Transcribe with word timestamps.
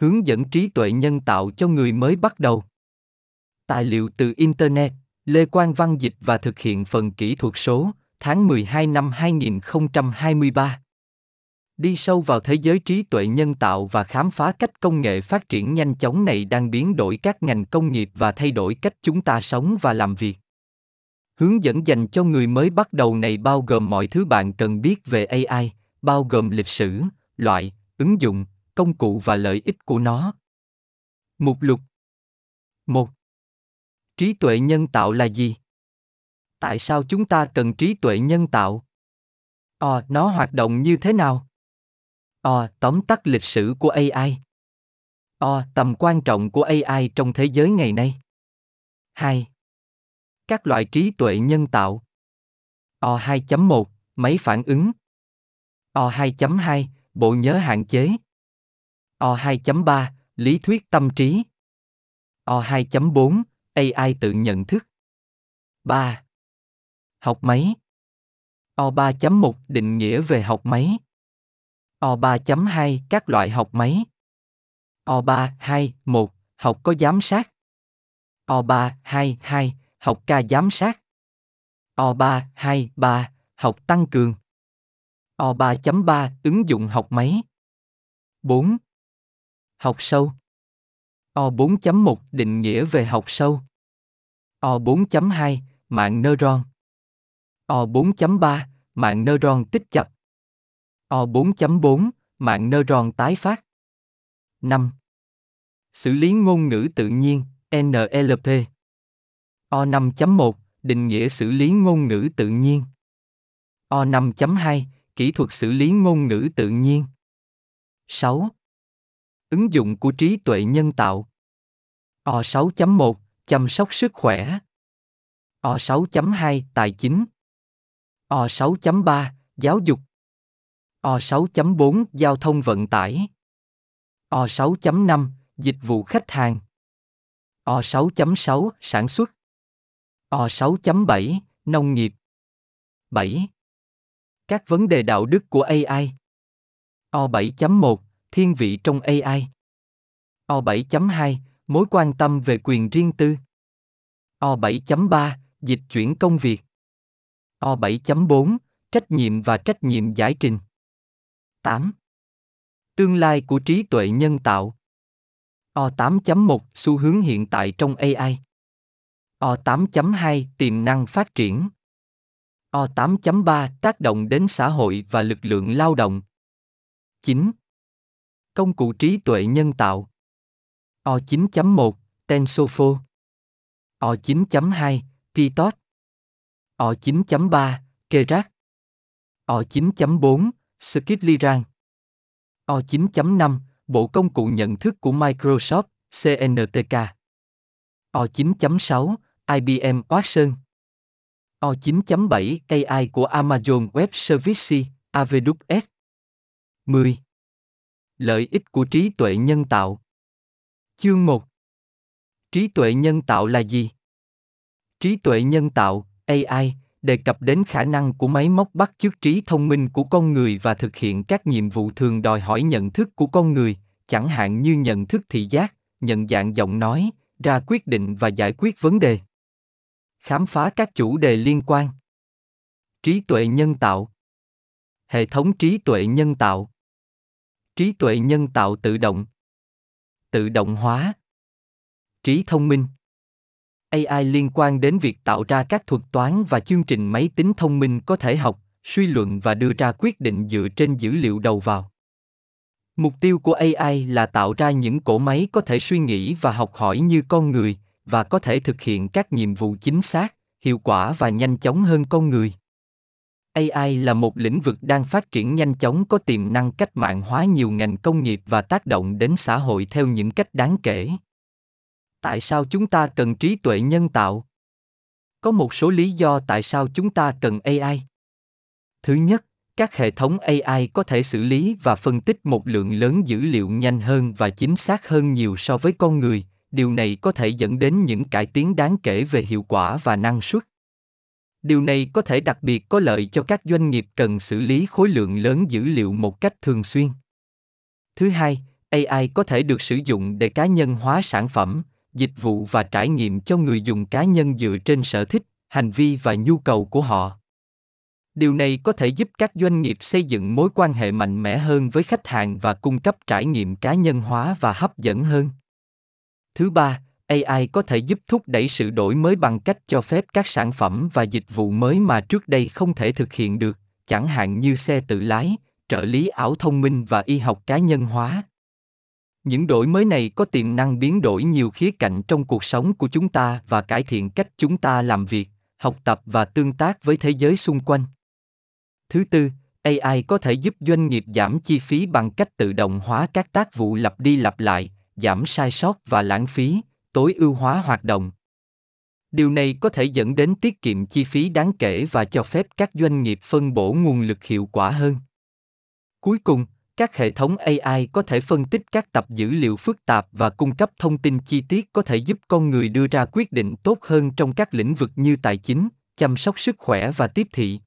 Hướng 0.00 0.26
dẫn 0.26 0.44
trí 0.44 0.68
tuệ 0.68 0.92
nhân 0.92 1.20
tạo 1.20 1.50
cho 1.56 1.68
người 1.68 1.92
mới 1.92 2.16
bắt 2.16 2.40
đầu. 2.40 2.62
Tài 3.66 3.84
liệu 3.84 4.08
từ 4.16 4.34
Internet, 4.36 4.92
Lê 5.24 5.46
Quang 5.46 5.74
Văn 5.74 5.96
dịch 6.00 6.14
và 6.20 6.38
thực 6.38 6.58
hiện 6.58 6.84
phần 6.84 7.10
kỹ 7.12 7.34
thuật 7.34 7.54
số, 7.56 7.90
tháng 8.20 8.46
12 8.46 8.86
năm 8.86 9.10
2023. 9.10 10.80
Đi 11.76 11.96
sâu 11.96 12.20
vào 12.20 12.40
thế 12.40 12.54
giới 12.54 12.78
trí 12.78 13.02
tuệ 13.02 13.26
nhân 13.26 13.54
tạo 13.54 13.86
và 13.86 14.04
khám 14.04 14.30
phá 14.30 14.52
cách 14.52 14.80
công 14.80 15.00
nghệ 15.00 15.20
phát 15.20 15.48
triển 15.48 15.74
nhanh 15.74 15.94
chóng 15.94 16.24
này 16.24 16.44
đang 16.44 16.70
biến 16.70 16.96
đổi 16.96 17.16
các 17.16 17.42
ngành 17.42 17.64
công 17.64 17.92
nghiệp 17.92 18.10
và 18.14 18.32
thay 18.32 18.50
đổi 18.50 18.74
cách 18.74 18.94
chúng 19.02 19.22
ta 19.22 19.40
sống 19.40 19.76
và 19.80 19.92
làm 19.92 20.14
việc. 20.14 20.38
Hướng 21.40 21.64
dẫn 21.64 21.86
dành 21.86 22.06
cho 22.06 22.24
người 22.24 22.46
mới 22.46 22.70
bắt 22.70 22.92
đầu 22.92 23.16
này 23.16 23.36
bao 23.36 23.62
gồm 23.62 23.90
mọi 23.90 24.06
thứ 24.06 24.24
bạn 24.24 24.52
cần 24.52 24.82
biết 24.82 25.06
về 25.06 25.24
AI, 25.24 25.72
bao 26.02 26.24
gồm 26.24 26.50
lịch 26.50 26.68
sử, 26.68 27.02
loại, 27.36 27.72
ứng 27.98 28.20
dụng, 28.20 28.44
công 28.76 28.96
cụ 28.96 29.20
và 29.24 29.36
lợi 29.36 29.62
ích 29.64 29.84
của 29.84 29.98
nó. 29.98 30.34
Mục 31.38 31.56
lục 31.60 31.80
1. 32.86 33.10
Trí 34.16 34.34
tuệ 34.34 34.58
nhân 34.58 34.86
tạo 34.86 35.12
là 35.12 35.24
gì? 35.24 35.56
Tại 36.60 36.78
sao 36.78 37.02
chúng 37.08 37.24
ta 37.24 37.46
cần 37.54 37.74
trí 37.74 37.94
tuệ 37.94 38.18
nhân 38.18 38.46
tạo? 38.46 38.86
Ờ, 39.78 39.98
à, 39.98 40.06
nó 40.08 40.28
hoạt 40.28 40.52
động 40.52 40.82
như 40.82 40.96
thế 40.96 41.12
nào? 41.12 41.46
Ờ, 42.40 42.62
à, 42.64 42.72
tóm 42.80 43.00
tắt 43.08 43.26
lịch 43.26 43.44
sử 43.44 43.74
của 43.78 43.88
AI. 43.88 44.38
Ờ, 45.38 45.58
à, 45.58 45.66
tầm 45.74 45.94
quan 45.98 46.20
trọng 46.20 46.50
của 46.50 46.62
AI 46.62 47.08
trong 47.14 47.32
thế 47.32 47.44
giới 47.44 47.70
ngày 47.70 47.92
nay. 47.92 48.20
2. 49.14 49.46
Các 50.48 50.66
loại 50.66 50.84
trí 50.84 51.10
tuệ 51.10 51.38
nhân 51.38 51.66
tạo. 51.66 52.02
Ờ, 52.98 53.12
o 53.12 53.18
2.1, 53.18 53.84
máy 54.16 54.38
phản 54.40 54.62
ứng. 54.62 54.90
Ờ, 55.92 56.02
o 56.02 56.10
2.2, 56.10 56.86
bộ 57.14 57.34
nhớ 57.34 57.58
hạn 57.58 57.84
chế. 57.84 58.08
O 59.18 59.36
2.3, 59.36 60.12
lý 60.36 60.58
thuyết 60.58 60.90
tâm 60.90 61.08
trí. 61.16 61.42
O 62.44 62.62
2.4, 62.62 63.42
AI 63.74 64.14
tự 64.20 64.32
nhận 64.32 64.64
thức. 64.64 64.86
3. 65.84 66.24
Học 67.18 67.38
máy. 67.42 67.74
O 68.74 68.90
3.1 68.90 69.54
định 69.68 69.98
nghĩa 69.98 70.20
về 70.20 70.42
học 70.42 70.66
máy. 70.66 70.98
O 71.98 72.16
3.2 72.16 73.00
các 73.10 73.28
loại 73.28 73.50
học 73.50 73.68
máy. 73.72 74.04
O 75.04 75.20
3, 75.20 75.56
2, 75.58 75.94
1, 76.04 76.34
học 76.56 76.80
có 76.82 76.94
giám 77.00 77.20
sát. 77.20 77.50
O 78.46 78.62
3, 78.62 78.98
2, 79.02 79.38
2, 79.40 79.74
học 79.98 80.22
ca 80.26 80.42
giám 80.42 80.70
sát. 80.70 81.00
O3, 81.96 82.42
2, 82.54 82.90
3, 82.96 83.32
học 83.54 83.86
tăng 83.86 84.06
cường. 84.06 84.34
O3.3, 85.36 86.30
ứng 86.42 86.68
dụng 86.68 86.88
học 86.88 87.06
máy. 87.10 87.42
4. 88.42 88.76
Học 89.78 89.96
sâu. 89.98 90.32
O4.1, 91.34 92.16
định 92.32 92.60
nghĩa 92.60 92.84
về 92.84 93.04
học 93.04 93.24
sâu. 93.28 93.60
O4.2, 94.60 95.58
mạng 95.88 96.22
neuron. 96.22 96.62
O4.3, 97.66 98.60
mạng 98.94 99.24
neuron 99.24 99.64
tích 99.64 99.90
chập. 99.90 100.10
O4.4, 101.08 102.10
mạng 102.38 102.70
neuron 102.70 103.12
tái 103.12 103.36
phát. 103.36 103.64
5. 104.60 104.90
Xử 105.92 106.12
lý 106.12 106.32
ngôn 106.32 106.68
ngữ 106.68 106.88
tự 106.94 107.08
nhiên, 107.08 107.44
NLP. 107.76 108.48
O5.1, 109.70 110.52
định 110.82 111.08
nghĩa 111.08 111.28
xử 111.28 111.50
lý 111.50 111.70
ngôn 111.70 112.08
ngữ 112.08 112.28
tự 112.36 112.48
nhiên. 112.48 112.84
O5.2, 113.88 114.82
kỹ 115.16 115.32
thuật 115.32 115.52
xử 115.52 115.72
lý 115.72 115.90
ngôn 115.90 116.26
ngữ 116.26 116.48
tự 116.56 116.68
nhiên. 116.68 117.04
6. 118.08 118.50
Ứng 119.50 119.72
dụng 119.72 119.96
của 119.96 120.12
trí 120.18 120.36
tuệ 120.36 120.64
nhân 120.64 120.92
tạo. 120.92 121.28
O6.1, 122.24 123.14
chăm 123.46 123.68
sóc 123.68 123.94
sức 123.94 124.12
khỏe. 124.14 124.58
O6.2, 125.62 126.62
tài 126.74 126.90
chính. 126.90 127.24
O6.3, 128.28 129.30
giáo 129.56 129.78
dục. 129.84 130.00
O6.4, 131.02 132.04
giao 132.12 132.36
thông 132.36 132.60
vận 132.60 132.86
tải. 132.86 133.28
O6.5, 134.30 135.30
dịch 135.56 135.76
vụ 135.82 136.04
khách 136.04 136.30
hàng. 136.30 136.58
O6.6, 137.64 138.70
sản 138.80 139.08
xuất. 139.08 139.30
O6.7, 140.30 141.38
nông 141.64 141.94
nghiệp. 141.94 142.14
7. 143.10 143.48
Các 144.48 144.64
vấn 144.68 144.88
đề 144.88 145.02
đạo 145.02 145.26
đức 145.26 145.44
của 145.50 145.62
AI. 145.62 146.10
O7.1, 147.10 148.05
thiên 148.30 148.54
vị 148.54 148.78
trong 148.84 149.00
AI. 149.00 149.46
O7.2, 150.46 151.36
mối 151.66 151.86
quan 151.90 152.12
tâm 152.12 152.40
về 152.40 152.58
quyền 152.64 152.90
riêng 152.90 153.12
tư. 153.12 153.36
O7.3, 154.40 155.30
dịch 155.60 155.80
chuyển 155.90 156.14
công 156.14 156.38
việc. 156.38 156.62
O7.4, 157.60 158.56
trách 158.92 159.10
nhiệm 159.10 159.42
và 159.42 159.56
trách 159.56 159.84
nhiệm 159.84 160.14
giải 160.14 160.34
trình. 160.40 160.58
8. 161.62 161.92
Tương 162.96 163.14
lai 163.14 163.42
của 163.46 163.58
trí 163.58 163.82
tuệ 163.82 164.08
nhân 164.08 164.38
tạo. 164.38 164.76
O8.1, 165.74 166.60
xu 166.74 166.98
hướng 166.98 167.20
hiện 167.20 167.46
tại 167.46 167.72
trong 167.72 167.96
AI. 167.96 168.38
O8.2 169.40 170.44
tiềm 170.58 170.84
năng 170.84 171.06
phát 171.06 171.34
triển. 171.34 171.68
O8.3 172.70 173.68
tác 173.80 174.00
động 174.00 174.28
đến 174.28 174.48
xã 174.48 174.68
hội 174.68 175.04
và 175.10 175.22
lực 175.22 175.38
lượng 175.42 175.72
lao 175.72 175.94
động. 175.94 176.22
9. 177.22 177.50
Công 178.56 178.76
cụ 178.76 178.92
trí 178.92 179.18
tuệ 179.18 179.46
nhân 179.46 179.72
tạo. 179.72 180.08
O9.1 181.04 181.92
TensorFlow. 182.26 182.98
O9.2 184.00 185.00
Pytorch. 185.34 185.78
O9.3 186.78 187.78
Keras. 188.10 188.44
O9.4 189.46 190.50
Skitliran. 190.80 191.62
O9.5 192.66 193.60
Bộ 193.86 194.06
công 194.06 194.32
cụ 194.32 194.46
nhận 194.46 194.76
thức 194.76 195.00
của 195.00 195.12
Microsoft 195.12 195.82
CNTK. 196.22 196.94
O9.6 198.12 199.16
IBM 199.46 200.00
Watson. 200.08 200.52
O9.7 201.60 202.58
AI 202.68 203.08
của 203.08 203.26
Amazon 203.26 203.90
Web 203.90 204.08
Services, 204.12 204.86
AWS. 205.12 205.80
10. 206.86 207.25
Lợi 208.18 208.48
ích 208.50 208.72
của 208.72 208.84
trí 208.84 209.10
tuệ 209.10 209.36
nhân 209.36 209.64
tạo. 209.64 210.00
Chương 210.96 211.26
1. 211.26 211.44
Trí 212.52 212.68
tuệ 212.68 212.94
nhân 212.94 213.22
tạo 213.22 213.46
là 213.46 213.60
gì? 213.60 213.90
Trí 215.00 215.16
tuệ 215.16 215.42
nhân 215.42 215.70
tạo, 215.70 216.06
AI, 216.26 216.74
đề 217.02 217.16
cập 217.16 217.42
đến 217.42 217.64
khả 217.64 217.84
năng 217.84 218.14
của 218.14 218.28
máy 218.28 218.48
móc 218.48 218.74
bắt 218.74 218.92
chước 218.98 219.20
trí 219.20 219.42
thông 219.46 219.68
minh 219.68 219.88
của 219.88 220.04
con 220.04 220.32
người 220.32 220.58
và 220.62 220.74
thực 220.74 220.96
hiện 220.96 221.24
các 221.24 221.46
nhiệm 221.46 221.68
vụ 221.68 221.90
thường 221.90 222.22
đòi 222.22 222.40
hỏi 222.40 222.62
nhận 222.62 222.90
thức 222.90 223.16
của 223.16 223.26
con 223.26 223.52
người, 223.52 223.76
chẳng 224.06 224.28
hạn 224.28 224.62
như 224.62 224.74
nhận 224.74 225.06
thức 225.06 225.22
thị 225.28 225.46
giác, 225.50 225.74
nhận 226.00 226.28
dạng 226.28 226.56
giọng 226.56 226.78
nói, 226.78 227.10
ra 227.38 227.60
quyết 227.66 227.86
định 227.86 228.16
và 228.16 228.28
giải 228.28 228.52
quyết 228.52 228.80
vấn 228.80 228.98
đề 228.98 229.20
khám 230.26 230.46
phá 230.46 230.70
các 230.70 230.94
chủ 230.94 231.16
đề 231.16 231.36
liên 231.36 231.62
quan 231.66 231.88
trí 233.02 233.20
tuệ 233.20 233.46
nhân 233.46 233.74
tạo 233.74 234.12
hệ 235.06 235.26
thống 235.26 235.56
trí 235.56 235.78
tuệ 235.78 236.06
nhân 236.06 236.34
tạo 236.34 236.70
trí 237.76 237.92
tuệ 237.92 238.18
nhân 238.18 238.48
tạo 238.48 238.76
tự 238.76 238.96
động. 238.96 239.26
Tự 240.30 240.48
động 240.48 240.76
hóa. 240.76 241.12
Trí 242.22 242.44
thông 242.46 242.68
minh. 242.68 242.86
Ai 243.90 244.24
liên 244.24 244.50
quan 244.54 244.80
đến 244.80 244.98
việc 244.98 245.24
tạo 245.24 245.44
ra 245.48 245.64
các 245.64 245.86
thuật 245.86 246.02
toán 246.12 246.44
và 246.44 246.60
chương 246.60 246.84
trình 246.84 247.06
máy 247.06 247.30
tính 247.36 247.52
thông 247.56 247.78
minh 247.78 248.00
có 248.00 248.16
thể 248.16 248.36
học 248.36 248.60
suy 248.84 249.06
luận 249.06 249.40
và 249.40 249.54
đưa 249.54 249.72
ra 249.72 249.92
quyết 249.92 250.20
định 250.20 250.48
dựa 250.48 250.68
trên 250.76 250.96
dữ 250.96 251.10
liệu 251.12 251.38
đầu 251.38 251.60
vào. 251.60 251.90
Mục 252.96 253.14
tiêu 253.20 253.38
của 253.38 253.52
AI 253.52 254.06
là 254.06 254.26
tạo 254.26 254.52
ra 254.52 254.70
những 254.70 255.00
cỗ 255.00 255.18
máy 255.18 255.48
có 255.52 255.60
thể 255.60 255.80
suy 255.80 255.98
nghĩ 255.98 256.34
và 256.34 256.52
học 256.52 256.74
hỏi 256.74 256.98
như 256.98 257.22
con 257.28 257.50
người 257.50 257.76
và 258.04 258.24
có 258.24 258.38
thể 258.38 258.60
thực 258.60 258.80
hiện 258.80 259.08
các 259.08 259.32
nhiệm 259.32 259.54
vụ 259.54 259.76
chính 259.80 260.02
xác, 260.02 260.34
hiệu 260.60 260.78
quả 260.78 261.12
và 261.12 261.28
nhanh 261.28 261.56
chóng 261.58 261.82
hơn 261.82 262.04
con 262.04 262.30
người. 262.30 262.52
AI 263.56 263.96
là 263.96 264.14
một 264.14 264.36
lĩnh 264.36 264.60
vực 264.60 264.78
đang 264.82 265.04
phát 265.04 265.32
triển 265.32 265.54
nhanh 265.54 265.74
chóng 265.74 266.04
có 266.04 266.18
tiềm 266.18 266.52
năng 266.52 266.72
cách 266.72 266.96
mạng 266.96 267.20
hóa 267.20 267.44
nhiều 267.44 267.70
ngành 267.70 267.96
công 267.96 268.22
nghiệp 268.22 268.40
và 268.46 268.62
tác 268.62 268.86
động 268.86 269.18
đến 269.18 269.36
xã 269.36 269.56
hội 269.56 269.86
theo 269.90 270.06
những 270.06 270.30
cách 270.30 270.54
đáng 270.54 270.76
kể. 270.82 271.10
Tại 272.20 272.40
sao 272.40 272.64
chúng 272.64 272.86
ta 272.86 273.06
cần 273.06 273.34
trí 273.34 273.56
tuệ 273.56 273.80
nhân 273.80 274.08
tạo? 274.08 274.46
Có 275.40 275.50
một 275.50 275.74
số 275.74 275.90
lý 275.90 276.10
do 276.10 276.40
tại 276.40 276.62
sao 276.62 276.88
chúng 276.94 277.10
ta 277.10 277.34
cần 277.40 277.60
AI. 277.64 278.02
Thứ 279.02 279.14
nhất, 279.14 279.44
các 279.76 279.96
hệ 279.96 280.10
thống 280.10 280.38
ai 280.64 280.88
có 280.92 281.02
thể 281.02 281.22
xử 281.22 281.42
lý 281.42 281.76
và 281.82 281.94
phân 281.94 282.20
tích 282.20 282.46
một 282.46 282.68
lượng 282.68 282.92
lớn 282.92 283.26
dữ 283.26 283.40
liệu 283.40 283.68
nhanh 283.68 284.00
hơn 284.00 284.32
và 284.32 284.50
chính 284.50 284.76
xác 284.76 285.08
hơn 285.08 285.32
nhiều 285.32 285.56
so 285.56 285.78
với 285.78 285.92
con 285.92 286.18
người 286.18 286.44
điều 286.70 286.92
này 286.92 287.16
có 287.20 287.32
thể 287.32 287.48
dẫn 287.48 287.78
đến 287.78 288.04
những 288.04 288.24
cải 288.24 288.46
tiến 288.46 288.76
đáng 288.76 288.96
kể 289.02 289.24
về 289.24 289.42
hiệu 289.42 289.62
quả 289.62 289.98
và 290.02 290.16
năng 290.16 290.40
suất 290.40 290.64
điều 291.66 291.82
này 291.82 292.10
có 292.12 292.22
thể 292.22 292.40
đặc 292.40 292.62
biệt 292.62 292.88
có 292.88 293.00
lợi 293.00 293.26
cho 293.26 293.42
các 293.42 293.60
doanh 293.64 293.90
nghiệp 293.90 294.06
cần 294.16 294.40
xử 294.40 294.60
lý 294.60 294.86
khối 294.86 295.08
lượng 295.08 295.38
lớn 295.38 295.70
dữ 295.70 295.84
liệu 295.84 296.12
một 296.12 296.40
cách 296.40 296.62
thường 296.62 296.84
xuyên 296.84 297.08
thứ 298.16 298.28
hai 298.28 298.62
AI 298.90 299.28
có 299.28 299.42
thể 299.42 299.62
được 299.62 299.82
sử 299.82 299.96
dụng 300.04 300.38
để 300.38 300.48
cá 300.48 300.66
nhân 300.66 300.94
hóa 300.94 301.22
sản 301.22 301.48
phẩm, 301.48 301.82
dịch 302.14 302.30
vụ 302.40 302.64
và 302.64 302.82
trải 302.82 303.08
nghiệm 303.08 303.40
cho 303.40 303.56
người 303.56 303.80
dùng 303.80 304.06
cá 304.06 304.24
nhân 304.24 304.58
dựa 304.58 304.76
trên 304.84 305.04
sở 305.04 305.24
thích, 305.24 305.42
hành 305.68 305.90
vi 305.90 306.18
và 306.22 306.34
nhu 306.34 306.58
cầu 306.58 306.84
của 306.84 307.00
họ. 307.00 307.38
Điều 308.34 308.54
này 308.54 308.78
có 308.82 308.92
thể 308.92 309.06
giúp 309.06 309.30
các 309.38 309.52
doanh 309.54 309.82
nghiệp 309.82 309.96
xây 310.00 310.24
dựng 310.24 310.54
mối 310.54 310.68
quan 310.74 310.92
hệ 310.92 311.12
mạnh 311.12 311.42
mẽ 311.42 311.58
hơn 311.58 311.90
với 311.90 312.02
khách 312.02 312.26
hàng 312.26 312.58
và 312.58 312.74
cung 312.74 312.98
cấp 312.98 313.16
trải 313.26 313.44
nghiệm 313.46 313.76
cá 313.76 313.94
nhân 313.94 314.20
hóa 314.20 314.56
và 314.60 314.72
hấp 314.72 314.98
dẫn 314.98 315.24
hơn. 315.24 315.50
Thứ 316.54 316.70
ba, 316.70 317.00
AI 317.26 317.66
có 317.66 317.82
thể 317.82 317.96
giúp 317.96 318.20
thúc 318.26 318.42
đẩy 318.46 318.68
sự 318.68 318.90
đổi 318.90 319.14
mới 319.14 319.36
bằng 319.36 319.60
cách 319.60 319.78
cho 319.86 320.00
phép 320.00 320.24
các 320.34 320.46
sản 320.46 320.72
phẩm 320.72 321.08
và 321.12 321.22
dịch 321.22 321.44
vụ 321.54 321.70
mới 321.70 322.00
mà 322.00 322.20
trước 322.20 322.48
đây 322.48 322.68
không 322.68 322.94
thể 322.94 323.12
thực 323.12 323.32
hiện 323.32 323.58
được, 323.58 323.78
chẳng 324.06 324.26
hạn 324.26 324.60
như 324.60 324.76
xe 324.76 325.00
tự 325.00 325.20
lái, 325.20 325.56
trợ 325.88 326.00
lý 326.00 326.28
ảo 326.28 326.54
thông 326.54 326.80
minh 326.80 327.04
và 327.04 327.22
y 327.26 327.38
học 327.38 327.62
cá 327.66 327.78
nhân 327.78 328.04
hóa. 328.04 328.42
Những 329.44 329.66
đổi 329.66 329.86
mới 329.86 330.04
này 330.04 330.30
có 330.34 330.44
tiềm 330.44 330.76
năng 330.76 330.98
biến 330.98 331.22
đổi 331.22 331.44
nhiều 331.44 331.70
khía 331.70 331.90
cạnh 331.90 332.22
trong 332.22 332.44
cuộc 332.44 332.64
sống 332.64 332.94
của 332.94 333.08
chúng 333.08 333.28
ta 333.28 333.60
và 333.68 333.80
cải 333.80 334.02
thiện 334.02 334.30
cách 334.30 334.48
chúng 334.56 334.76
ta 334.76 335.02
làm 335.02 335.26
việc, 335.26 335.48
học 335.76 335.96
tập 336.04 336.20
và 336.26 336.44
tương 336.44 336.72
tác 336.72 337.04
với 337.04 337.16
thế 337.16 337.30
giới 337.30 337.56
xung 337.56 337.80
quanh. 337.80 338.04
Thứ 339.08 339.24
tư, 339.30 339.50
AI 339.82 340.22
có 340.22 340.38
thể 340.38 340.52
giúp 340.52 340.74
doanh 340.80 341.08
nghiệp 341.08 341.24
giảm 341.34 341.60
chi 341.60 341.78
phí 341.78 342.06
bằng 342.06 342.30
cách 342.30 342.56
tự 342.56 342.72
động 342.72 343.00
hóa 343.04 343.26
các 343.32 343.52
tác 343.52 343.74
vụ 343.74 343.94
lặp 343.94 344.20
đi 344.20 344.36
lặp 344.36 344.60
lại, 344.60 344.90
giảm 345.16 345.46
sai 345.46 345.70
sót 345.70 345.98
và 346.06 346.22
lãng 346.22 346.46
phí, 346.46 346.80
tối 347.16 347.34
ưu 347.38 347.54
hóa 347.54 347.80
hoạt 347.80 348.04
động. 348.04 348.30
Điều 349.30 349.50
này 349.50 349.78
có 349.80 349.88
thể 349.88 350.04
dẫn 350.04 350.34
đến 350.34 350.54
tiết 350.54 350.82
kiệm 350.82 351.06
chi 351.06 351.24
phí 351.24 351.48
đáng 351.48 351.72
kể 351.78 352.06
và 352.10 352.24
cho 352.24 352.42
phép 352.42 352.66
các 352.76 352.90
doanh 352.94 353.22
nghiệp 353.22 353.38
phân 353.42 353.74
bổ 353.74 353.92
nguồn 353.92 354.20
lực 354.20 354.44
hiệu 354.44 354.68
quả 354.72 354.90
hơn. 354.90 355.16
Cuối 356.20 356.38
cùng, 356.38 356.66
các 356.96 357.16
hệ 357.16 357.30
thống 357.30 357.56
AI 357.56 358.06
có 358.06 358.22
thể 358.22 358.40
phân 358.40 358.64
tích 358.64 358.82
các 358.92 359.12
tập 359.12 359.30
dữ 359.30 359.50
liệu 359.50 359.76
phức 359.76 360.06
tạp 360.06 360.26
và 360.32 360.50
cung 360.50 360.76
cấp 360.76 360.90
thông 360.98 361.18
tin 361.18 361.38
chi 361.38 361.60
tiết 361.60 361.92
có 361.92 362.02
thể 362.02 362.16
giúp 362.16 362.38
con 362.48 362.70
người 362.70 362.88
đưa 362.88 363.06
ra 363.06 363.24
quyết 363.32 363.52
định 363.52 363.74
tốt 363.82 363.98
hơn 364.02 364.30
trong 364.30 364.52
các 364.52 364.74
lĩnh 364.74 364.94
vực 364.94 365.10
như 365.16 365.36
tài 365.42 365.56
chính, 365.56 365.88
chăm 366.16 366.36
sóc 366.36 366.60
sức 366.60 366.76
khỏe 366.78 367.10
và 367.16 367.26
tiếp 367.26 367.48
thị. 367.52 367.80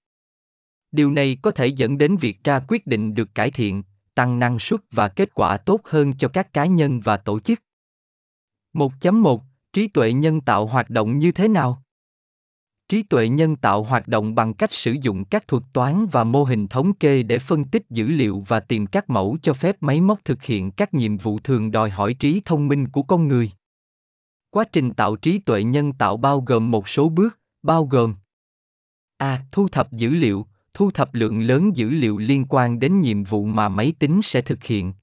Điều 0.91 1.11
này 1.11 1.37
có 1.41 1.51
thể 1.51 1.67
dẫn 1.67 1.97
đến 1.97 2.17
việc 2.17 2.43
ra 2.43 2.61
quyết 2.67 2.87
định 2.87 3.15
được 3.15 3.35
cải 3.35 3.51
thiện, 3.51 3.83
tăng 4.15 4.39
năng 4.39 4.59
suất 4.59 4.79
và 4.91 5.07
kết 5.07 5.33
quả 5.33 5.57
tốt 5.57 5.81
hơn 5.83 6.13
cho 6.13 6.27
các 6.27 6.53
cá 6.53 6.65
nhân 6.65 6.99
và 6.99 7.17
tổ 7.17 7.39
chức. 7.39 7.59
1.1 8.73 9.39
Trí 9.73 9.87
tuệ 9.87 10.13
nhân 10.13 10.41
tạo 10.41 10.65
hoạt 10.65 10.89
động 10.89 11.19
như 11.19 11.31
thế 11.31 11.47
nào? 11.47 11.83
Trí 12.89 13.03
tuệ 13.03 13.27
nhân 13.27 13.55
tạo 13.55 13.83
hoạt 13.83 14.07
động 14.07 14.35
bằng 14.35 14.53
cách 14.53 14.73
sử 14.73 14.95
dụng 15.01 15.25
các 15.25 15.47
thuật 15.47 15.63
toán 15.73 16.05
và 16.11 16.23
mô 16.23 16.43
hình 16.43 16.67
thống 16.67 16.93
kê 16.93 17.23
để 17.23 17.39
phân 17.39 17.65
tích 17.65 17.83
dữ 17.89 18.07
liệu 18.07 18.43
và 18.47 18.59
tìm 18.59 18.87
các 18.87 19.09
mẫu 19.09 19.37
cho 19.41 19.53
phép 19.53 19.77
máy 19.79 20.01
móc 20.01 20.25
thực 20.25 20.43
hiện 20.43 20.71
các 20.71 20.93
nhiệm 20.93 21.17
vụ 21.17 21.39
thường 21.39 21.71
đòi 21.71 21.89
hỏi 21.89 22.13
trí 22.13 22.41
thông 22.45 22.67
minh 22.67 22.87
của 22.87 23.03
con 23.03 23.27
người. 23.27 23.51
Quá 24.49 24.63
trình 24.71 24.93
tạo 24.93 25.15
trí 25.15 25.39
tuệ 25.39 25.63
nhân 25.63 25.93
tạo 25.93 26.17
bao 26.17 26.41
gồm 26.41 26.71
một 26.71 26.89
số 26.89 27.09
bước, 27.09 27.39
bao 27.63 27.85
gồm 27.85 28.15
A. 29.17 29.41
Thu 29.51 29.67
thập 29.67 29.91
dữ 29.91 30.09
liệu, 30.09 30.45
thu 30.73 30.91
thập 30.91 31.13
lượng 31.13 31.41
lớn 31.41 31.75
dữ 31.75 31.89
liệu 31.89 32.17
liên 32.17 32.45
quan 32.49 32.79
đến 32.79 33.01
nhiệm 33.01 33.23
vụ 33.23 33.45
mà 33.45 33.69
máy 33.69 33.93
tính 33.99 34.21
sẽ 34.23 34.41
thực 34.41 34.63
hiện. 34.63 34.93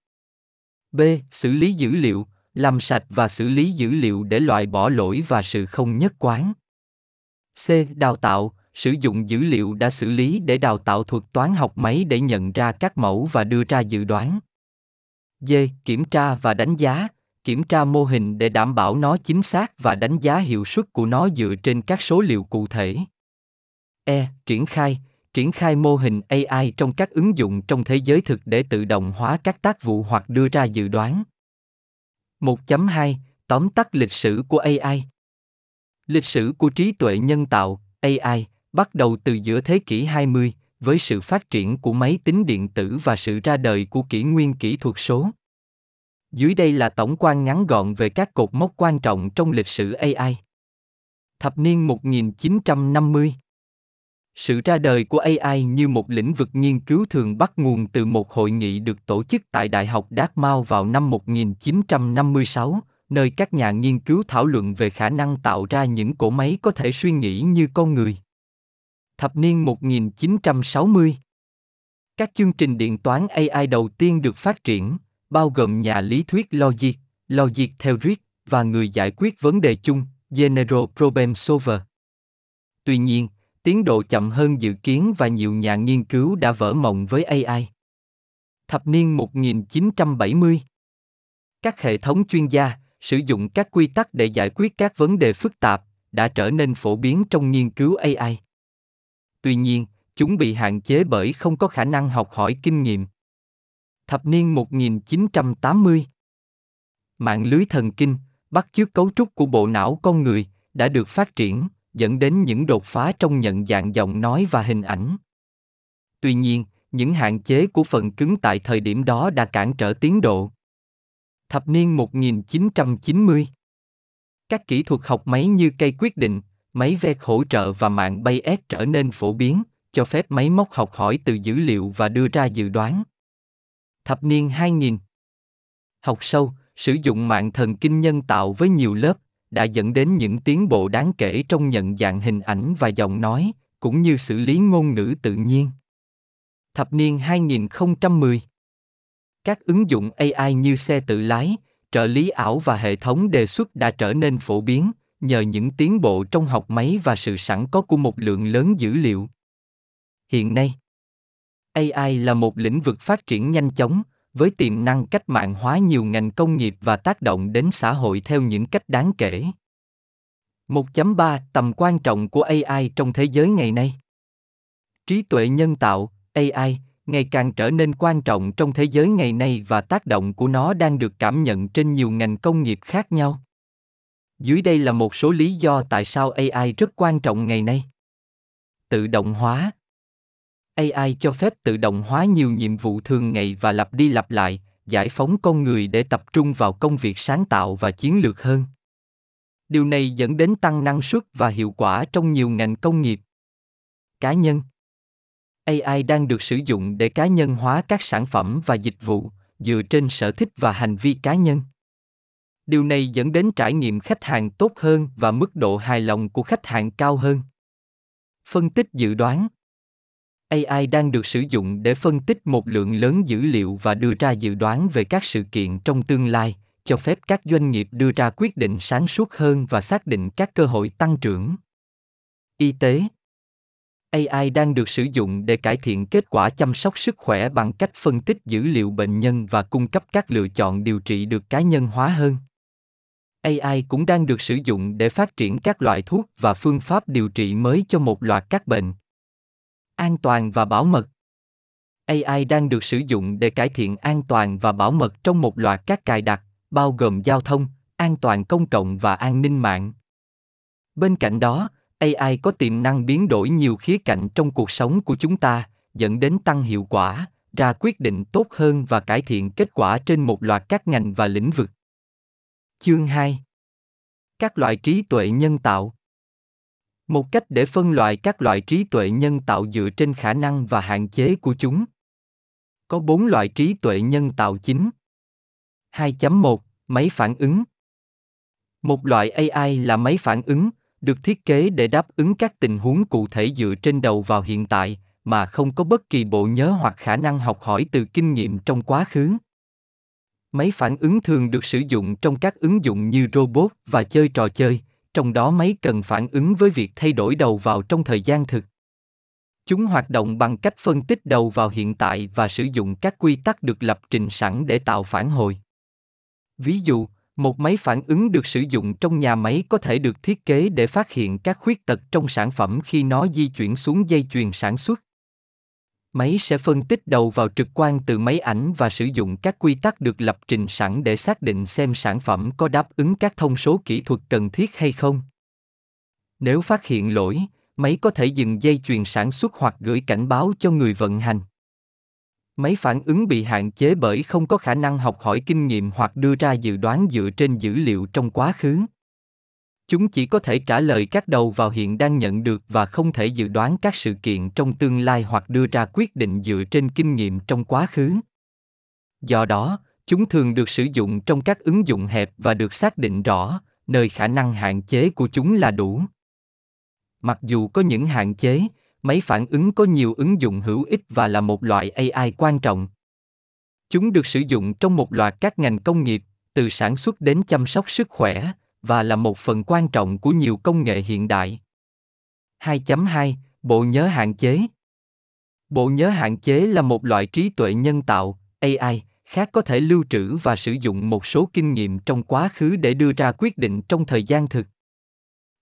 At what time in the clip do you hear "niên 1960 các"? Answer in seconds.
69.36-72.30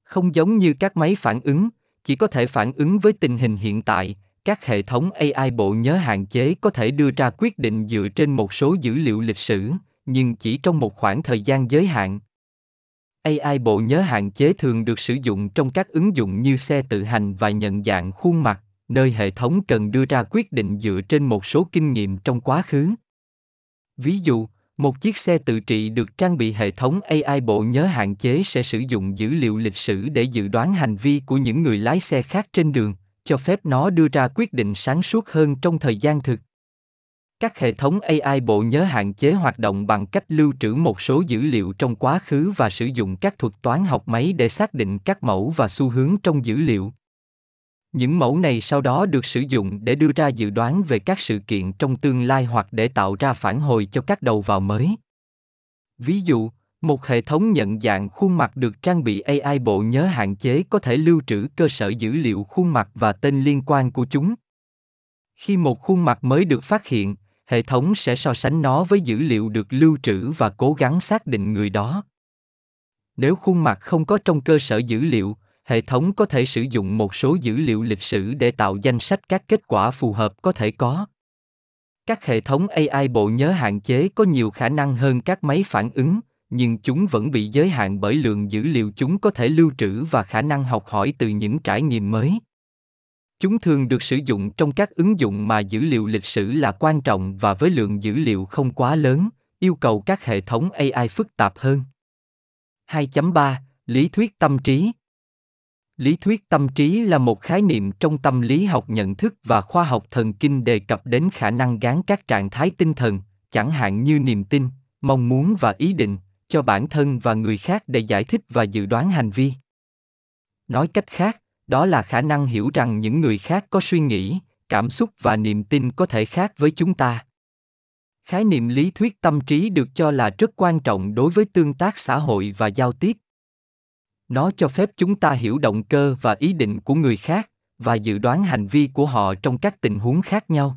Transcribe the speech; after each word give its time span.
Không 0.03 0.35
giống 0.35 0.59
như 0.59 0.75
các 0.81 0.97
máy 0.97 1.15
phản 1.15 1.41
ứng, 1.41 1.69
chỉ 2.05 2.17
có 2.17 2.27
thể 2.27 2.47
phản 2.47 2.73
ứng 2.73 2.99
với 2.99 3.13
tình 3.13 3.39
hình 3.39 3.57
hiện 3.57 3.83
tại, 3.83 4.17
các 4.45 4.67
hệ 4.67 4.83
thống 4.83 5.11
AI 5.11 5.51
bộ 5.51 5.75
nhớ 5.75 5.97
hạn 5.97 6.27
chế 6.27 6.55
có 6.61 6.71
thể 6.71 6.91
đưa 6.91 7.11
ra 7.11 7.31
quyết 7.39 7.59
định 7.59 7.89
dựa 7.89 8.09
trên 8.09 8.33
một 8.33 8.53
số 8.53 8.77
dữ 8.81 8.95
liệu 8.95 9.21
lịch 9.21 9.39
sử, 9.39 9.73
nhưng 10.07 10.37
chỉ 10.37 10.57
trong 10.57 10.81
một 10.81 10.97
khoảng 10.97 11.23
thời 11.23 11.41
gian 11.41 11.71
giới 11.71 11.87
hạn. 11.87 12.21
AI 13.25 13.59
bộ 13.59 13.79
nhớ 13.81 14.01
hạn 14.01 14.31
chế 14.31 14.53
thường 14.53 14.85
được 14.85 14.99
sử 14.99 15.17
dụng 15.23 15.49
trong 15.49 15.71
các 15.71 15.89
ứng 15.89 16.17
dụng 16.17 16.43
như 16.43 16.57
xe 16.57 16.83
tự 16.83 17.03
hành 17.03 17.35
và 17.35 17.51
nhận 17.51 17.83
dạng 17.83 18.13
khuôn 18.13 18.43
mặt, 18.43 18.61
nơi 18.89 19.13
hệ 19.13 19.31
thống 19.31 19.65
cần 19.65 19.91
đưa 19.91 20.05
ra 20.05 20.25
quyết 20.31 20.53
định 20.53 20.79
dựa 20.79 21.01
trên 21.09 21.25
một 21.25 21.47
số 21.47 21.69
kinh 21.73 21.93
nghiệm 21.93 22.19
trong 22.19 22.41
quá 22.41 22.63
khứ. 22.63 22.91
Ví 23.97 24.19
dụ, 24.19 24.49
một 24.77 25.01
chiếc 25.01 25.17
xe 25.17 25.39
tự 25.39 25.61
trị 25.61 25.89
được 25.89 26.19
trang 26.19 26.37
bị 26.37 26.53
hệ 26.53 26.71
thống 26.71 27.01
AI 27.25 27.41
bộ 27.41 27.61
nhớ 27.61 27.87
hạn 27.87 28.15
chế 28.15 28.43
sẽ 28.45 28.63
sử 28.63 28.79
dụng 28.89 29.19
dữ 29.19 29.31
liệu 29.31 29.59
lịch 29.59 29.77
sử 29.77 30.09
để 30.09 30.23
dự 30.23 30.49
đoán 30.49 30.73
hành 30.73 30.97
vi 30.97 31.23
của 31.27 31.37
những 31.37 31.63
người 31.63 31.79
lái 31.79 32.01
xe 32.01 32.23
khác 32.23 32.49
trên 32.53 32.73
đường, 32.73 32.95
cho 33.25 33.37
phép 33.37 33.67
nó 33.67 33.91
đưa 33.91 34.09
ra 34.09 34.29
quyết 34.35 34.53
định 34.53 34.75
sáng 34.75 35.03
suốt 35.03 35.29
hơn 35.29 35.57
trong 35.57 35.79
thời 35.79 35.97
gian 35.97 36.23
thực. 36.23 36.41
Các 37.45 37.59
hệ 37.59 37.73
thống 37.73 38.01
AI 38.01 38.41
bộ 38.41 38.63
nhớ 38.63 38.85
hạn 38.85 39.15
chế 39.15 39.33
hoạt 39.33 39.59
động 39.59 39.87
bằng 39.87 40.07
cách 40.07 40.25
lưu 40.29 40.53
trữ 40.61 40.75
một 40.75 41.01
số 41.01 41.23
dữ 41.27 41.43
liệu 41.43 41.73
trong 41.73 41.97
quá 41.97 42.19
khứ 42.19 42.53
và 42.57 42.71
sử 42.71 42.87
dụng 42.87 43.17
các 43.17 43.39
thuật 43.39 43.53
toán 43.63 43.85
học 43.85 44.09
máy 44.09 44.33
để 44.33 44.49
xác 44.49 44.75
định 44.75 44.99
các 44.99 45.23
mẫu 45.23 45.53
và 45.57 45.69
xu 45.69 45.91
hướng 45.91 46.17
trong 46.23 46.45
dữ 46.45 46.57
liệu. 46.57 46.93
Những 47.93 48.19
mẫu 48.19 48.39
này 48.39 48.61
sau 48.61 48.81
đó 48.81 49.07
được 49.07 49.25
sử 49.25 49.41
dụng 49.49 49.79
để 49.85 49.95
đưa 49.95 50.13
ra 50.17 50.29
dự 50.29 50.51
đoán 50.51 50.83
về 50.83 50.99
các 50.99 51.21
sự 51.21 51.39
kiện 51.39 51.73
trong 51.73 51.97
tương 51.97 52.23
lai 52.23 52.45
hoặc 52.45 52.67
để 52.71 52.89
tạo 52.89 53.17
ra 53.19 53.33
phản 53.33 53.61
hồi 53.61 53.89
cho 53.93 54.01
các 54.01 54.23
đầu 54.23 54.41
vào 54.41 54.61
mới. 54.61 54.97
Ví 55.99 56.21
dụ, 56.21 56.51
một 56.81 57.07
hệ 57.07 57.21
thống 57.21 57.53
nhận 57.53 57.81
dạng 57.81 58.09
khuôn 58.09 58.37
mặt 58.37 58.57
được 58.57 58.83
trang 58.83 59.05
bị 59.05 59.21
AI 59.21 59.59
bộ 59.59 59.83
nhớ 59.83 60.07
hạn 60.07 60.37
chế 60.37 60.63
có 60.71 60.79
thể 60.79 60.97
lưu 60.97 61.23
trữ 61.27 61.47
cơ 61.57 61.69
sở 61.69 61.89
dữ 61.89 62.13
liệu 62.13 62.45
khuôn 62.45 62.73
mặt 62.73 62.89
và 62.95 63.13
tên 63.13 63.43
liên 63.43 63.63
quan 63.67 63.91
của 63.91 64.07
chúng. 64.11 64.35
Khi 65.35 65.57
một 65.57 65.81
khuôn 65.81 66.05
mặt 66.05 66.25
mới 66.25 66.45
được 66.45 66.65
phát 66.65 66.87
hiện, 66.87 67.15
hệ 67.47 67.63
thống 67.63 67.95
sẽ 67.95 68.17
so 68.17 68.35
sánh 68.35 68.63
nó 68.63 68.85
với 68.85 69.01
dữ 69.01 69.19
liệu 69.19 69.49
được 69.49 69.67
lưu 69.71 69.99
trữ 70.03 70.31
và 70.31 70.51
cố 70.51 70.73
gắng 70.73 71.01
xác 71.01 71.27
định 71.27 71.53
người 71.53 71.71
đó. 71.71 72.05
Nếu 73.17 73.37
khuôn 73.37 73.65
mặt 73.65 73.79
không 73.81 74.05
có 74.05 74.19
trong 74.25 74.41
cơ 74.41 74.59
sở 74.59 74.77
dữ 74.77 75.01
liệu, 75.01 75.37
hệ 75.65 75.81
thống 75.81 76.13
có 76.13 76.25
thể 76.25 76.47
sử 76.47 76.63
dụng 76.71 76.99
một 76.99 77.15
số 77.15 77.37
dữ 77.41 77.57
liệu 77.57 77.83
lịch 77.83 78.03
sử 78.03 78.35
để 78.35 78.51
tạo 78.51 78.77
danh 78.83 78.99
sách 78.99 79.29
các 79.29 79.49
kết 79.49 79.61
quả 79.67 79.91
phù 79.91 80.13
hợp 80.13 80.43
có 80.43 80.53
thể 80.53 80.71
có. 80.71 81.07
Các 82.07 82.27
hệ 82.27 82.41
thống 82.41 82.69
ai 82.69 83.09
bộ 83.09 83.29
nhớ 83.29 83.51
hạn 83.51 83.81
chế 83.81 84.09
có 84.15 84.25
nhiều 84.25 84.51
khả 84.51 84.69
năng 84.69 84.97
hơn 84.97 85.21
các 85.21 85.45
máy 85.45 85.65
phản 85.67 85.91
ứng, 85.91 86.21
nhưng 86.51 86.79
chúng 86.79 87.07
vẫn 87.07 87.31
bị 87.31 87.49
giới 87.49 87.69
hạn 87.69 88.01
bởi 88.01 88.15
lượng 88.15 88.51
dữ 88.51 88.63
liệu 88.63 88.93
chúng 88.97 89.19
có 89.19 89.31
thể 89.31 89.49
lưu 89.49 89.73
trữ 89.79 90.05
và 90.05 90.23
khả 90.23 90.43
năng 90.43 90.65
học 90.65 90.87
hỏi 90.87 91.15
từ 91.19 91.29
những 91.29 91.59
trải 91.59 91.83
nghiệm 91.83 92.11
mới. 92.11 92.39
Chúng 93.45 93.59
thường 93.59 93.89
được 93.89 94.03
sử 94.03 94.19
dụng 94.25 94.51
trong 94.51 94.73
các 94.73 94.91
ứng 94.91 95.19
dụng 95.19 95.49
mà 95.49 95.59
dữ 95.59 95.81
liệu 95.81 96.07
lịch 96.07 96.25
sử 96.25 96.53
là 96.53 96.73
quan 96.73 97.01
trọng 97.01 97.37
và 97.37 97.55
với 97.55 97.71
lượng 97.71 98.03
dữ 98.03 98.17
liệu 98.17 98.45
không 98.45 98.71
quá 98.73 98.97
lớn, 98.97 99.29
yêu 99.59 99.75
cầu 99.75 100.01
các 100.01 100.25
hệ 100.25 100.41
thống 100.41 100.71
AI 100.71 101.09
phức 101.09 101.37
tạp 101.37 101.59
hơn. 101.59 101.83
2.3 102.91 103.55
Lý 103.87 104.09
thuyết 104.09 104.39
tâm 104.39 104.59
trí 104.59 104.93
Lý 105.97 106.17
thuyết 106.17 106.49
tâm 106.49 106.69
trí 106.69 107.01
là 107.01 107.19
một 107.19 107.41
khái 107.41 107.63
niệm 107.63 107.93
trong 107.93 108.19
tâm 108.19 108.41
lý 108.41 108.65
học 108.65 108.91
nhận 108.91 109.15
thức 109.15 109.35
và 109.45 109.61
khoa 109.61 109.85
học 109.85 110.07
thần 110.11 110.33
kinh 110.33 110.65
đề 110.65 110.79
cập 110.79 111.07
đến 111.07 111.29
khả 111.33 111.51
năng 111.51 111.79
gán 111.79 112.03
các 112.03 112.29
trạng 112.29 112.51
thái 112.51 112.71
tinh 112.71 112.95
thần, 112.95 113.21
chẳng 113.51 113.71
hạn 113.71 114.03
như 114.03 114.19
niềm 114.19 114.45
tin, 114.45 114.69
mong 115.01 115.29
muốn 115.29 115.55
và 115.61 115.75
ý 115.79 115.93
định, 115.93 116.19
cho 116.49 116.63
bản 116.63 116.89
thân 116.89 117.19
và 117.19 117.35
người 117.35 117.59
khác 117.59 117.83
để 117.87 118.01
giải 118.01 118.25
thích 118.25 118.41
và 118.49 118.63
dự 118.63 118.87
đoán 118.87 119.11
hành 119.11 119.31
vi. 119.31 119.53
Nói 120.69 120.89
cách 120.89 121.07
khác, 121.07 121.41
đó 121.67 121.87
là 121.87 122.03
khả 122.03 122.21
năng 122.21 122.47
hiểu 122.47 122.71
rằng 122.75 123.01
những 123.01 123.21
người 123.21 123.39
khác 123.39 123.67
có 123.71 123.81
suy 123.81 124.01
nghĩ, 124.01 124.39
cảm 124.69 124.91
xúc 124.91 125.11
và 125.21 125.37
niềm 125.37 125.65
tin 125.65 125.91
có 125.91 126.07
thể 126.07 126.25
khác 126.25 126.53
với 126.57 126.71
chúng 126.71 126.95
ta. 126.95 127.25
Khái 128.25 128.45
niệm 128.45 128.69
lý 128.69 128.91
thuyết 128.91 129.21
tâm 129.21 129.41
trí 129.41 129.71
được 129.71 129.89
cho 129.95 130.11
là 130.11 130.31
rất 130.39 130.51
quan 130.57 130.81
trọng 130.81 131.15
đối 131.15 131.31
với 131.31 131.45
tương 131.45 131.75
tác 131.75 131.99
xã 131.99 132.17
hội 132.17 132.55
và 132.59 132.67
giao 132.67 132.93
tiếp. 132.93 133.17
Nó 134.29 134.51
cho 134.57 134.69
phép 134.69 134.91
chúng 134.97 135.17
ta 135.17 135.31
hiểu 135.31 135.59
động 135.59 135.83
cơ 135.83 136.17
và 136.21 136.37
ý 136.39 136.53
định 136.53 136.81
của 136.81 136.95
người 136.95 137.17
khác 137.17 137.51
và 137.79 137.95
dự 137.95 138.19
đoán 138.19 138.43
hành 138.43 138.67
vi 138.67 138.89
của 138.95 139.07
họ 139.07 139.35
trong 139.35 139.59
các 139.59 139.81
tình 139.81 139.99
huống 139.99 140.23
khác 140.23 140.51
nhau. 140.51 140.77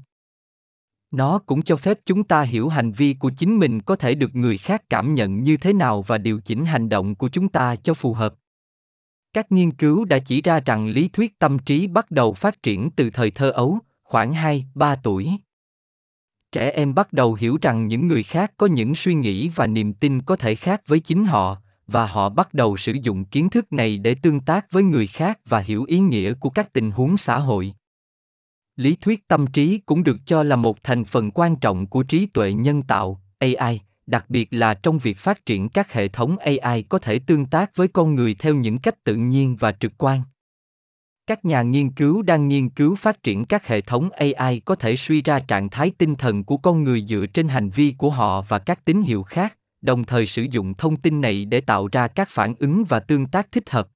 Nó 1.11 1.39
cũng 1.39 1.61
cho 1.61 1.75
phép 1.75 1.99
chúng 2.05 2.23
ta 2.23 2.41
hiểu 2.41 2.69
hành 2.69 2.91
vi 2.91 3.13
của 3.13 3.31
chính 3.37 3.59
mình 3.59 3.81
có 3.81 3.95
thể 3.95 4.15
được 4.15 4.35
người 4.35 4.57
khác 4.57 4.83
cảm 4.89 5.15
nhận 5.15 5.43
như 5.43 5.57
thế 5.57 5.73
nào 5.73 6.01
và 6.01 6.17
điều 6.17 6.39
chỉnh 6.41 6.65
hành 6.65 6.89
động 6.89 7.15
của 7.15 7.29
chúng 7.29 7.49
ta 7.49 7.75
cho 7.75 7.93
phù 7.93 8.13
hợp 8.13 8.35
các 9.37 9.51
nghiên 9.51 9.71
cứu 9.71 10.05
đã 10.05 10.19
chỉ 10.19 10.41
ra 10.41 10.59
rằng 10.59 10.87
lý 10.87 11.07
thuyết 11.07 11.39
tâm 11.39 11.59
trí 11.59 11.87
bắt 11.87 12.11
đầu 12.11 12.33
phát 12.33 12.63
triển 12.63 12.89
từ 12.95 13.09
thời 13.09 13.31
thơ 13.31 13.49
ấu 13.51 13.79
khoảng 14.03 14.33
2, 14.33 14.65
3 14.75 14.95
tuổi. 14.95 15.31
Trẻ 16.51 16.71
em 16.71 16.95
bắt 16.95 17.13
đầu 17.13 17.33
hiểu 17.33 17.57
rằng 17.61 17.87
những 17.87 18.07
người 18.07 18.23
khác 18.23 18.53
có 18.57 18.67
những 18.67 18.95
suy 18.95 19.13
nghĩ 19.13 19.49
và 19.55 19.67
niềm 19.67 19.93
tin 19.93 20.21
có 20.21 20.35
thể 20.35 20.55
khác 20.55 20.81
với 20.87 20.99
chính 20.99 21.25
họ, 21.25 21.57
và 21.87 22.05
họ 22.05 22.29
bắt 22.29 22.53
đầu 22.53 22.77
sử 22.77 22.93
dụng 23.01 23.25
kiến 23.25 23.49
thức 23.49 23.73
này 23.73 23.97
để 23.97 24.15
tương 24.15 24.39
tác 24.39 24.71
với 24.71 24.83
người 24.83 25.07
khác 25.07 25.39
và 25.45 25.59
hiểu 25.59 25.83
ý 25.83 25.99
nghĩa 25.99 26.33
của 26.33 26.49
các 26.49 26.73
tình 26.73 26.91
huống 26.91 27.17
xã 27.17 27.37
hội 27.37 27.73
lý 28.75 28.95
thuyết 28.95 29.27
tâm 29.27 29.47
trí 29.47 29.77
cũng 29.85 30.03
được 30.03 30.17
cho 30.25 30.43
là 30.43 30.55
một 30.55 30.83
thành 30.83 31.05
phần 31.05 31.31
quan 31.31 31.55
trọng 31.55 31.87
của 31.87 32.03
trí 32.03 32.25
tuệ 32.25 32.53
nhân 32.53 32.83
tạo 32.83 33.21
ai 33.39 33.81
đặc 34.07 34.25
biệt 34.29 34.47
là 34.51 34.73
trong 34.73 34.97
việc 34.97 35.17
phát 35.17 35.45
triển 35.45 35.69
các 35.69 35.93
hệ 35.93 36.07
thống 36.07 36.37
ai 36.37 36.83
có 36.89 36.99
thể 36.99 37.19
tương 37.19 37.45
tác 37.45 37.75
với 37.75 37.87
con 37.87 38.15
người 38.15 38.35
theo 38.39 38.55
những 38.55 38.77
cách 38.77 39.03
tự 39.03 39.15
nhiên 39.15 39.55
và 39.59 39.71
trực 39.71 39.91
quan. 39.97 40.21
Các 41.27 41.45
nhà 41.45 41.61
nghiên 41.61 41.91
cứu 41.91 42.21
đang 42.21 42.47
nghiên 42.47 42.69
cứu 42.69 42.95
phát 42.95 43.23
triển 43.23 43.45
các 43.45 43.67
hệ 43.67 43.81
thống 43.81 44.09
ai 44.37 44.61
có 44.65 44.75
thể 44.75 44.97
suy 44.97 45.21
ra 45.21 45.39
trạng 45.39 45.69
thái 45.69 45.91
tinh 45.97 46.15
thần 46.15 46.43
của 46.43 46.57
con 46.57 46.83
người 46.83 47.01
dựa 47.01 47.25
trên 47.33 47.47
hành 47.47 47.69
vi 47.69 47.95
của 47.97 48.09
họ 48.09 48.41
và 48.41 48.59
các 48.59 48.85
tín 48.85 49.01
hiệu 49.01 49.23
khác, 49.23 49.57
đồng 49.81 50.03
thời 50.03 50.27
sử 50.27 50.43
dụng 50.51 50.73
thông 50.73 50.95
tin 50.95 51.21
này 51.21 51.45
để 51.45 51.61
tạo 51.61 51.87
ra 51.91 52.07
các 52.07 52.29
phản 52.29 52.55
ứng 52.59 52.83
và 52.83 52.99
tương 52.99 53.27
tác 53.27 53.51
thích 53.51 53.69
hợp. 53.69 53.87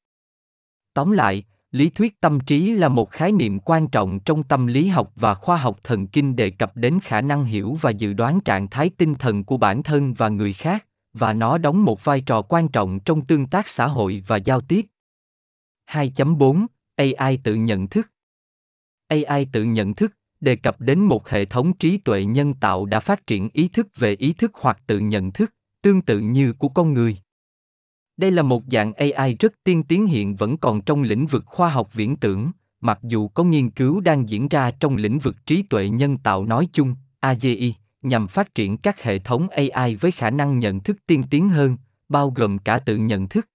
Tóm 0.94 1.12
lại 1.12 1.44
lý 1.72 1.90
thuyết 1.90 2.22
tâm 2.22 2.40
trí 2.40 2.72
là 2.72 2.88
một 2.88 3.12
khái 3.12 3.32
niệm 3.32 3.60
quan 3.60 3.88
trọng 3.88 4.20
trong 4.20 4.44
tâm 4.44 4.68
lý 4.68 4.88
học 4.88 5.12
và 5.16 5.34
khoa 5.34 5.58
học 5.58 5.80
thần 5.84 6.08
kinh 6.08 6.36
đề 6.36 6.50
cập 6.50 6.78
đến 6.78 7.00
khả 7.04 7.22
năng 7.22 7.46
hiểu 7.46 7.78
và 7.82 7.90
dự 7.90 8.13
đoán 8.13 8.42
trạng 8.42 8.68
thái 8.68 8.90
tinh 8.98 9.16
thần 9.16 9.44
của 9.44 9.58
bản 9.58 9.84
thân 9.84 10.13
và 10.13 10.30
người 10.30 10.54
khác, 10.54 10.86
và 11.13 11.34
nó 11.34 11.58
đóng 11.58 11.86
một 11.86 12.04
vai 12.04 12.22
trò 12.22 12.42
quan 12.42 12.68
trọng 12.68 13.00
trong 13.00 13.25
tương 13.25 13.48
tác 13.48 13.68
xã 13.68 13.88
hội 13.88 14.24
và 14.28 14.38
giao 14.38 14.62
tiếp 14.62 14.86
2.4 15.92 16.66
AI 16.96 17.38
tự 17.44 17.56
nhận 17.56 17.88
thức 17.88 18.12
AI 19.08 19.46
tự 19.51 19.63
nhận 19.63 19.96
thức 19.96 20.13
đề 20.42 20.56
cập 20.56 20.82
đến 20.82 21.00
một 21.00 21.30
hệ 21.30 21.46
thống 21.46 21.74
trí 21.74 21.98
tuệ 21.98 22.25
nhân 22.25 22.54
tạo 22.54 22.86
đã 22.86 23.00
phát 23.00 23.28
triển 23.28 23.50
ý 23.54 23.68
thức 23.68 23.88
về 23.96 24.16
ý 24.16 24.34
thức 24.34 24.51
hoặc 24.54 24.80
tự 24.88 25.00
nhận 25.00 25.32
thức, 25.32 25.54
tương 25.82 26.01
tự 26.01 26.20
như 26.20 26.54
của 26.54 26.70
con 26.70 26.94
người. 26.94 27.18
Đây 28.22 28.32
là 28.32 28.42
một 28.42 28.63
dạng 28.72 28.94
AI 28.94 29.36
rất 29.40 29.54
tiên 29.63 29.84
tiến 29.84 30.06
hiện 30.06 30.36
vẫn 30.36 30.57
còn 30.57 30.81
trong 30.81 31.03
lĩnh 31.03 31.25
vực 31.25 31.44
khoa 31.46 31.70
học 31.70 31.94
viễn 31.94 32.16
tưởng, 32.16 32.51
mặc 32.81 33.00
dù 33.03 33.27
có 33.27 33.44
nghiên 33.44 33.70
cứu 33.70 34.01
đang 34.01 34.29
diễn 34.29 34.48
ra 34.48 34.72
trong 34.72 34.96
lĩnh 34.96 35.20
vực 35.20 35.46
trí 35.46 35.64
tuệ 35.64 35.90
nhân 35.90 36.18
tạo 36.18 36.46
nói 36.46 36.68
chung, 36.74 36.96
AGI, 37.20 37.74
nhằm 38.01 38.27
phát 38.27 38.55
triển 38.55 38.77
các 38.77 39.03
hệ 39.03 39.20
thống 39.20 39.48
AI 39.50 39.96
với 39.96 40.12
khả 40.12 40.29
năng 40.29 40.60
nhận 40.60 40.79
thức 40.79 40.98
tiên 41.07 41.24
tiến 41.29 41.50
hơn, 41.50 41.77
bao 42.10 42.34
gồm 42.36 42.57
cả 42.57 42.79
tự 42.79 42.98
nhận 42.98 43.27
thức. 43.27 43.48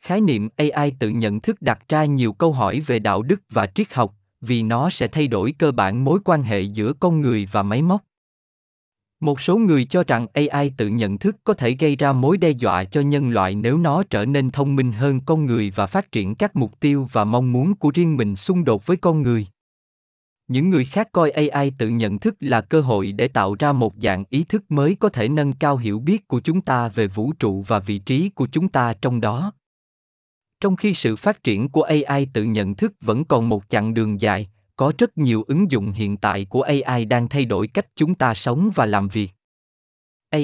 Khái 0.00 0.20
niệm 0.20 0.48
AI 0.56 0.90
tự 0.98 1.08
nhận 1.08 1.40
thức 1.40 1.62
đặt 1.62 1.88
ra 1.88 2.04
nhiều 2.04 2.32
câu 2.32 2.52
hỏi 2.52 2.80
về 2.80 2.98
đạo 2.98 3.22
đức 3.22 3.40
và 3.50 3.66
triết 3.66 3.94
học, 3.94 4.14
vì 4.40 4.62
nó 4.62 4.90
sẽ 4.90 5.08
thay 5.08 5.28
đổi 5.28 5.54
cơ 5.58 5.72
bản 5.72 6.04
mối 6.04 6.18
quan 6.24 6.42
hệ 6.42 6.60
giữa 6.60 6.92
con 6.92 7.20
người 7.20 7.48
và 7.52 7.62
máy 7.62 7.82
móc. 7.82 8.02
Một 9.20 9.40
số 9.40 9.56
người 9.56 9.84
cho 9.84 10.04
rằng 10.04 10.26
AI 10.32 10.72
tự 10.76 10.88
nhận 10.88 11.18
thức 11.18 11.36
có 11.44 11.54
thể 11.54 11.70
gây 11.70 11.96
ra 11.96 12.12
mối 12.12 12.38
đe 12.38 12.50
dọa 12.50 12.84
cho 12.84 13.00
nhân 13.00 13.30
loại 13.30 13.54
nếu 13.54 13.78
nó 13.78 14.02
trở 14.10 14.24
nên 14.24 14.50
thông 14.50 14.76
minh 14.76 14.92
hơn 14.92 15.20
con 15.26 15.46
người 15.46 15.72
và 15.76 15.86
phát 15.86 16.12
triển 16.12 16.34
các 16.34 16.56
mục 16.56 16.80
tiêu 16.80 17.08
và 17.12 17.24
mong 17.24 17.52
muốn 17.52 17.74
của 17.74 17.90
riêng 17.94 18.16
mình 18.16 18.36
xung 18.36 18.64
đột 18.64 18.86
với 18.86 18.96
con 18.96 19.22
người. 19.22 19.46
Những 20.48 20.70
người 20.70 20.84
khác 20.84 21.08
coi 21.12 21.30
AI 21.30 21.72
tự 21.78 21.88
nhận 21.88 22.18
thức 22.18 22.36
là 22.40 22.60
cơ 22.60 22.80
hội 22.80 23.12
để 23.12 23.28
tạo 23.28 23.56
ra 23.58 23.72
một 23.72 23.94
dạng 23.96 24.24
ý 24.30 24.44
thức 24.44 24.62
mới 24.68 24.96
có 25.00 25.08
thể 25.08 25.28
nâng 25.28 25.52
cao 25.52 25.76
hiểu 25.76 25.98
biết 25.98 26.28
của 26.28 26.40
chúng 26.40 26.60
ta 26.60 26.88
về 26.88 27.06
vũ 27.06 27.32
trụ 27.38 27.62
và 27.62 27.78
vị 27.78 27.98
trí 27.98 28.28
của 28.28 28.48
chúng 28.52 28.68
ta 28.68 28.94
trong 29.02 29.20
đó. 29.20 29.52
Trong 30.60 30.76
khi 30.76 30.94
sự 30.94 31.16
phát 31.16 31.42
triển 31.42 31.68
của 31.68 31.82
AI 31.82 32.26
tự 32.32 32.44
nhận 32.44 32.74
thức 32.74 32.92
vẫn 33.00 33.24
còn 33.24 33.48
một 33.48 33.68
chặng 33.68 33.94
đường 33.94 34.20
dài, 34.20 34.48
có 34.76 34.92
rất 34.98 35.18
nhiều 35.18 35.44
ứng 35.48 35.70
dụng 35.70 35.92
hiện 35.92 36.16
tại 36.16 36.44
của 36.44 36.62
ai 36.62 37.04
đang 37.04 37.28
thay 37.28 37.44
đổi 37.44 37.66
cách 37.66 37.86
chúng 37.96 38.14
ta 38.14 38.34
sống 38.34 38.70
và 38.74 38.86
làm 38.86 39.08
việc. 39.08 39.32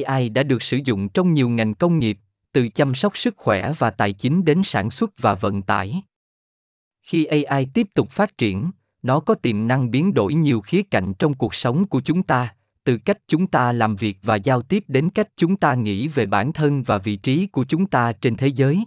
Ai 0.07 0.29
đã 0.29 0.43
được 0.43 0.63
sử 0.63 0.79
dụng 0.85 1.09
trong 1.09 1.33
nhiều 1.33 1.49
ngành 1.49 1.75
công 1.75 1.99
nghiệp, 1.99 2.19
từ 2.53 2.69
chăm 2.69 2.95
sóc 2.95 3.19
sức 3.19 3.37
khỏe 3.37 3.73
và 3.79 3.91
tài 3.91 4.13
chính 4.13 4.45
đến 4.45 4.63
sản 4.65 4.91
xuất 4.91 5.11
và 5.19 5.35
vận 5.35 5.63
tải. 5.63 6.03
Khi 7.03 7.25
ai 7.25 7.67
tiếp 7.75 7.87
tục 7.95 8.11
phát 8.11 8.39
triển, 8.39 8.71
nó 9.03 9.21
có 9.21 9.35
tiềm 9.35 9.69
năng 9.69 9.91
biến 9.91 10.15
đổi 10.15 10.35
nhiều 10.35 10.61
khía 10.61 10.83
cạnh 10.83 11.15
trong 11.19 11.35
cuộc 11.35 11.55
sống 11.55 11.87
của 11.87 12.01
chúng 12.01 12.23
ta, 12.23 12.55
từ 12.85 12.99
cách 12.99 13.19
chúng 13.29 13.47
ta 13.47 13.73
làm 13.73 13.97
việc 13.97 14.19
và 14.23 14.37
giao 14.37 14.63
tiếp 14.63 14.85
đến 14.89 15.11
cách 15.11 15.29
chúng 15.37 15.57
ta 15.57 15.75
nghĩ 15.75 16.09
về 16.09 16.27
bản 16.27 16.53
thân 16.53 16.83
và 16.83 16.99
vị 16.99 17.17
trí 17.17 17.47
của 17.47 17.65
chúng 17.65 17.87
ta 17.87 18.13
trên 18.13 18.37
thế 18.37 18.47
giới. 18.47 18.85